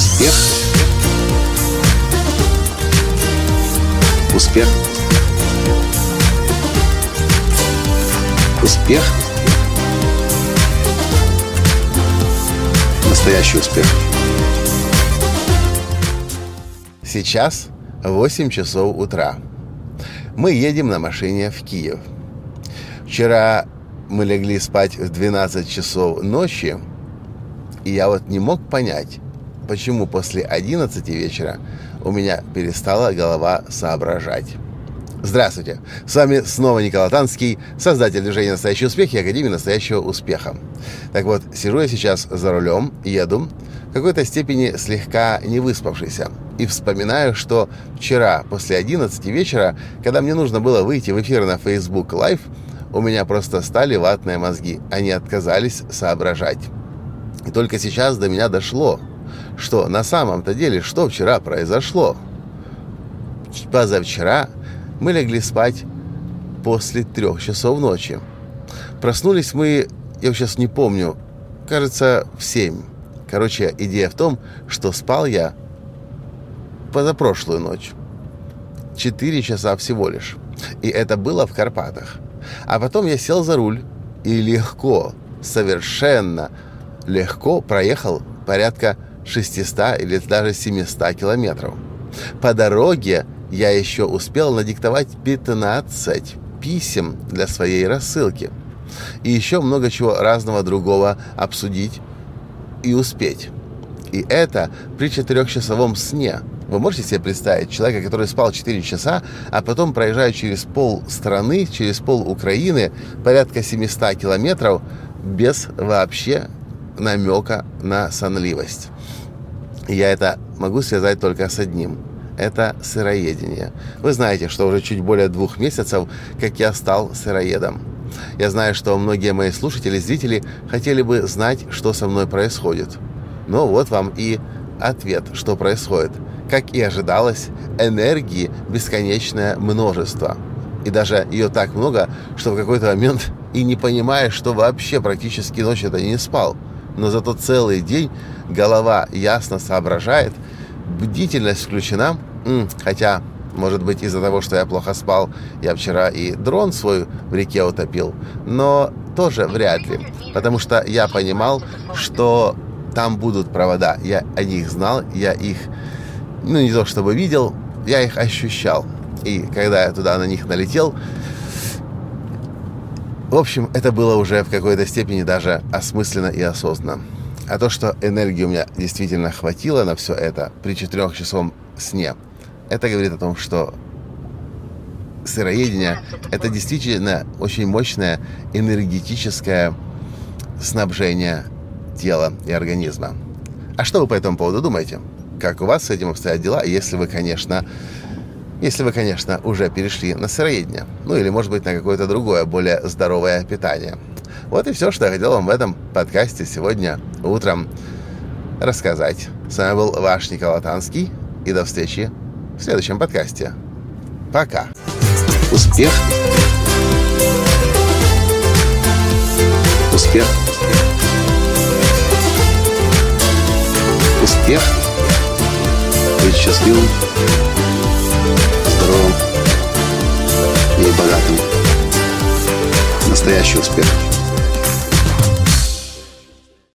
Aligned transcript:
Успех. 0.00 0.32
Успех. 4.34 4.68
Успех. 8.62 9.02
Настоящий 13.10 13.58
успех. 13.58 13.84
Сейчас 17.04 17.68
8 18.02 18.48
часов 18.48 18.96
утра. 18.96 19.36
Мы 20.34 20.52
едем 20.52 20.88
на 20.88 20.98
машине 20.98 21.50
в 21.50 21.62
Киев. 21.62 22.00
Вчера 23.06 23.66
мы 24.08 24.24
легли 24.24 24.58
спать 24.60 24.96
в 24.96 25.10
12 25.10 25.68
часов 25.68 26.22
ночи, 26.22 26.78
и 27.84 27.90
я 27.90 28.08
вот 28.08 28.28
не 28.28 28.38
мог 28.38 28.66
понять, 28.70 29.20
почему 29.70 30.08
после 30.08 30.42
11 30.42 31.08
вечера 31.10 31.60
у 32.02 32.10
меня 32.10 32.42
перестала 32.54 33.12
голова 33.12 33.62
соображать. 33.68 34.56
Здравствуйте! 35.22 35.78
С 36.08 36.16
вами 36.16 36.40
снова 36.40 36.80
Николай 36.80 37.08
Танский, 37.08 37.56
создатель 37.78 38.20
движения 38.20 38.50
«Настоящий 38.50 38.86
успех» 38.86 39.14
и 39.14 39.18
Академии 39.18 39.48
«Настоящего 39.48 40.00
успеха». 40.00 40.56
Так 41.12 41.24
вот, 41.24 41.42
сижу 41.54 41.78
я 41.78 41.86
сейчас 41.86 42.26
за 42.28 42.50
рулем, 42.50 42.92
еду, 43.04 43.48
в 43.90 43.92
какой-то 43.92 44.24
степени 44.24 44.76
слегка 44.76 45.40
не 45.44 45.60
выспавшийся. 45.60 46.32
И 46.58 46.66
вспоминаю, 46.66 47.36
что 47.36 47.68
вчера 47.96 48.42
после 48.50 48.76
11 48.76 49.24
вечера, 49.26 49.78
когда 50.02 50.20
мне 50.20 50.34
нужно 50.34 50.58
было 50.58 50.82
выйти 50.82 51.12
в 51.12 51.22
эфир 51.22 51.46
на 51.46 51.58
Facebook 51.58 52.12
Live, 52.12 52.40
у 52.92 53.00
меня 53.00 53.24
просто 53.24 53.62
стали 53.62 53.94
ватные 53.94 54.38
мозги. 54.38 54.80
Они 54.90 55.12
отказались 55.12 55.84
соображать. 55.90 56.58
И 57.46 57.52
только 57.52 57.78
сейчас 57.78 58.18
до 58.18 58.28
меня 58.28 58.48
дошло, 58.48 58.98
что 59.56 59.88
на 59.88 60.02
самом-то 60.02 60.54
деле, 60.54 60.80
что 60.80 61.08
вчера 61.08 61.40
произошло. 61.40 62.16
Позавчера 63.72 64.48
мы 65.00 65.12
легли 65.12 65.40
спать 65.40 65.84
после 66.62 67.04
трех 67.04 67.42
часов 67.42 67.80
ночи. 67.80 68.20
Проснулись 69.00 69.54
мы, 69.54 69.88
я 70.20 70.32
сейчас 70.34 70.58
не 70.58 70.66
помню, 70.66 71.16
кажется, 71.68 72.26
в 72.38 72.44
семь. 72.44 72.82
Короче, 73.30 73.74
идея 73.78 74.10
в 74.10 74.14
том, 74.14 74.38
что 74.66 74.92
спал 74.92 75.26
я 75.26 75.54
позапрошлую 76.92 77.60
ночь. 77.60 77.92
Четыре 78.96 79.40
часа 79.42 79.76
всего 79.76 80.08
лишь. 80.08 80.36
И 80.82 80.88
это 80.88 81.16
было 81.16 81.46
в 81.46 81.54
Карпатах. 81.54 82.16
А 82.66 82.78
потом 82.80 83.06
я 83.06 83.16
сел 83.16 83.44
за 83.44 83.56
руль 83.56 83.82
и 84.24 84.40
легко, 84.40 85.12
совершенно 85.42 86.50
легко 87.06 87.60
проехал 87.60 88.22
порядка 88.46 88.96
600 89.30 90.00
или 90.00 90.18
даже 90.18 90.52
700 90.52 91.14
километров. 91.14 91.74
По 92.40 92.54
дороге 92.54 93.26
я 93.50 93.70
еще 93.70 94.04
успел 94.04 94.52
надиктовать 94.52 95.08
15 95.24 96.34
писем 96.60 97.16
для 97.30 97.46
своей 97.46 97.86
рассылки. 97.86 98.50
И 99.22 99.30
еще 99.30 99.60
много 99.60 99.90
чего 99.90 100.16
разного 100.16 100.62
другого 100.62 101.16
обсудить 101.36 102.00
и 102.82 102.94
успеть. 102.94 103.50
И 104.12 104.24
это 104.28 104.70
при 104.98 105.08
четырехчасовом 105.08 105.94
сне. 105.94 106.40
Вы 106.68 106.78
можете 106.78 107.02
себе 107.02 107.20
представить 107.20 107.70
человека, 107.70 108.04
который 108.04 108.28
спал 108.28 108.52
4 108.52 108.82
часа, 108.82 109.22
а 109.50 109.62
потом 109.62 109.92
проезжает 109.92 110.34
через 110.34 110.64
пол 110.64 111.02
страны, 111.08 111.66
через 111.66 111.98
пол 111.98 112.28
Украины, 112.28 112.92
порядка 113.24 113.62
700 113.62 114.16
километров, 114.16 114.82
без 115.24 115.66
вообще 115.76 116.48
намека 116.98 117.64
на 117.82 118.10
сонливость. 118.10 118.89
Я 119.88 120.10
это 120.10 120.38
могу 120.58 120.82
связать 120.82 121.20
только 121.20 121.48
с 121.48 121.58
одним. 121.58 121.98
Это 122.38 122.74
сыроедение. 122.82 123.72
Вы 124.00 124.12
знаете, 124.12 124.48
что 124.48 124.66
уже 124.66 124.80
чуть 124.80 125.00
более 125.00 125.28
двух 125.28 125.58
месяцев, 125.58 126.08
как 126.40 126.58
я 126.58 126.72
стал 126.72 127.14
сыроедом. 127.14 127.82
Я 128.38 128.50
знаю, 128.50 128.74
что 128.74 128.96
многие 128.98 129.32
мои 129.32 129.50
слушатели, 129.50 129.98
зрители 129.98 130.42
хотели 130.70 131.02
бы 131.02 131.22
знать, 131.22 131.66
что 131.70 131.92
со 131.92 132.08
мной 132.08 132.26
происходит. 132.26 132.98
Но 133.46 133.66
вот 133.66 133.90
вам 133.90 134.12
и 134.16 134.38
ответ, 134.80 135.24
что 135.32 135.56
происходит. 135.56 136.12
Как 136.48 136.74
и 136.74 136.80
ожидалось, 136.80 137.48
энергии 137.78 138.50
бесконечное 138.68 139.56
множество. 139.56 140.36
И 140.84 140.90
даже 140.90 141.26
ее 141.30 141.48
так 141.48 141.74
много, 141.74 142.08
что 142.36 142.52
в 142.52 142.56
какой-то 142.56 142.86
момент 142.86 143.30
и 143.52 143.62
не 143.62 143.76
понимаешь, 143.76 144.34
что 144.34 144.54
вообще 144.54 145.00
практически 145.00 145.60
ночь 145.60 145.84
это 145.84 146.00
не 146.00 146.16
спал. 146.18 146.56
Но 147.00 147.10
зато 147.10 147.32
целый 147.32 147.80
день 147.80 148.10
голова 148.50 149.08
ясно 149.10 149.58
соображает, 149.58 150.34
бдительность 151.00 151.62
включена, 151.64 152.18
хотя 152.84 153.22
может 153.54 153.82
быть, 153.82 154.02
из-за 154.02 154.20
того, 154.20 154.42
что 154.42 154.56
я 154.56 154.66
плохо 154.66 154.94
спал, 154.94 155.30
я 155.62 155.74
вчера 155.74 156.08
и 156.08 156.32
дрон 156.32 156.72
свой 156.72 157.06
в 157.28 157.34
реке 157.34 157.64
утопил. 157.64 158.14
Но 158.46 158.92
тоже 159.16 159.46
вряд 159.46 159.80
ли. 159.86 160.06
Потому 160.32 160.58
что 160.58 160.84
я 160.86 161.08
понимал, 161.08 161.60
что 161.94 162.54
там 162.94 163.16
будут 163.16 163.52
провода. 163.52 163.98
Я 164.04 164.24
о 164.36 164.44
них 164.44 164.70
знал, 164.70 165.02
я 165.14 165.32
их, 165.32 165.56
ну, 166.44 166.60
не 166.60 166.72
то 166.72 166.84
чтобы 166.84 167.14
видел, 167.14 167.54
я 167.86 168.02
их 168.02 168.18
ощущал. 168.18 168.86
И 169.24 169.40
когда 169.40 169.82
я 169.84 169.92
туда 169.92 170.16
на 170.16 170.28
них 170.28 170.46
налетел, 170.46 170.94
в 173.30 173.36
общем, 173.36 173.70
это 173.74 173.92
было 173.92 174.16
уже 174.16 174.42
в 174.42 174.50
какой-то 174.50 174.86
степени 174.86 175.22
даже 175.22 175.62
осмысленно 175.72 176.28
и 176.28 176.42
осознанно. 176.42 177.02
А 177.48 177.58
то, 177.58 177.68
что 177.68 177.96
энергии 178.00 178.44
у 178.44 178.48
меня 178.48 178.66
действительно 178.76 179.30
хватило 179.30 179.84
на 179.84 179.96
все 179.96 180.14
это 180.14 180.52
при 180.62 180.74
четырехчасовом 180.74 181.52
сне– 181.76 182.14
это 182.70 182.88
говорит 182.88 183.12
о 183.12 183.18
том, 183.18 183.36
что 183.36 183.74
сыроедение– 185.24 186.00
это 186.30 186.48
действительно 186.48 187.26
очень 187.40 187.66
мощное 187.66 188.20
энергетическое 188.54 189.74
снабжение 190.62 191.44
тела 191.98 192.32
и 192.46 192.52
организма. 192.52 193.16
А 193.76 193.84
что 193.84 194.00
вы 194.00 194.06
по 194.06 194.14
этому 194.14 194.38
поводу 194.38 194.62
думаете? 194.62 195.00
Как 195.40 195.60
у 195.60 195.66
вас 195.66 195.84
с 195.84 195.90
этим 195.90 196.10
обстоят 196.10 196.40
дела, 196.40 196.62
если 196.62 196.96
вы, 196.96 197.08
конечно, 197.08 197.66
если 198.60 198.82
вы, 198.82 198.92
конечно, 198.92 199.40
уже 199.42 199.70
перешли 199.70 200.14
на 200.14 200.28
сыроедение. 200.28 200.86
Ну 201.04 201.16
или, 201.16 201.28
может 201.30 201.50
быть, 201.50 201.64
на 201.64 201.74
какое-то 201.74 202.06
другое, 202.06 202.44
более 202.44 202.80
здоровое 202.84 203.44
питание. 203.44 203.96
Вот 204.48 204.66
и 204.66 204.72
все, 204.72 204.90
что 204.90 205.06
я 205.06 205.12
хотел 205.12 205.32
вам 205.32 205.46
в 205.46 205.50
этом 205.50 205.74
подкасте 205.94 206.44
сегодня 206.44 207.00
утром 207.22 207.68
рассказать. 208.60 209.28
С 209.48 209.58
вами 209.58 209.74
был 209.74 209.92
ваш 209.92 210.30
Николай 210.30 210.60
Танский. 210.60 211.10
И 211.46 211.52
до 211.52 211.64
встречи 211.64 212.10
в 212.58 212.62
следующем 212.62 212.98
подкасте. 212.98 213.52
Пока. 214.32 214.66
Успех. 215.50 215.90
Успех. 219.94 220.26
Успех. 224.22 224.60
Быть 226.22 226.34
счастливым, 226.34 226.84
Настоящий 233.30 233.58
успех. 233.60 234.19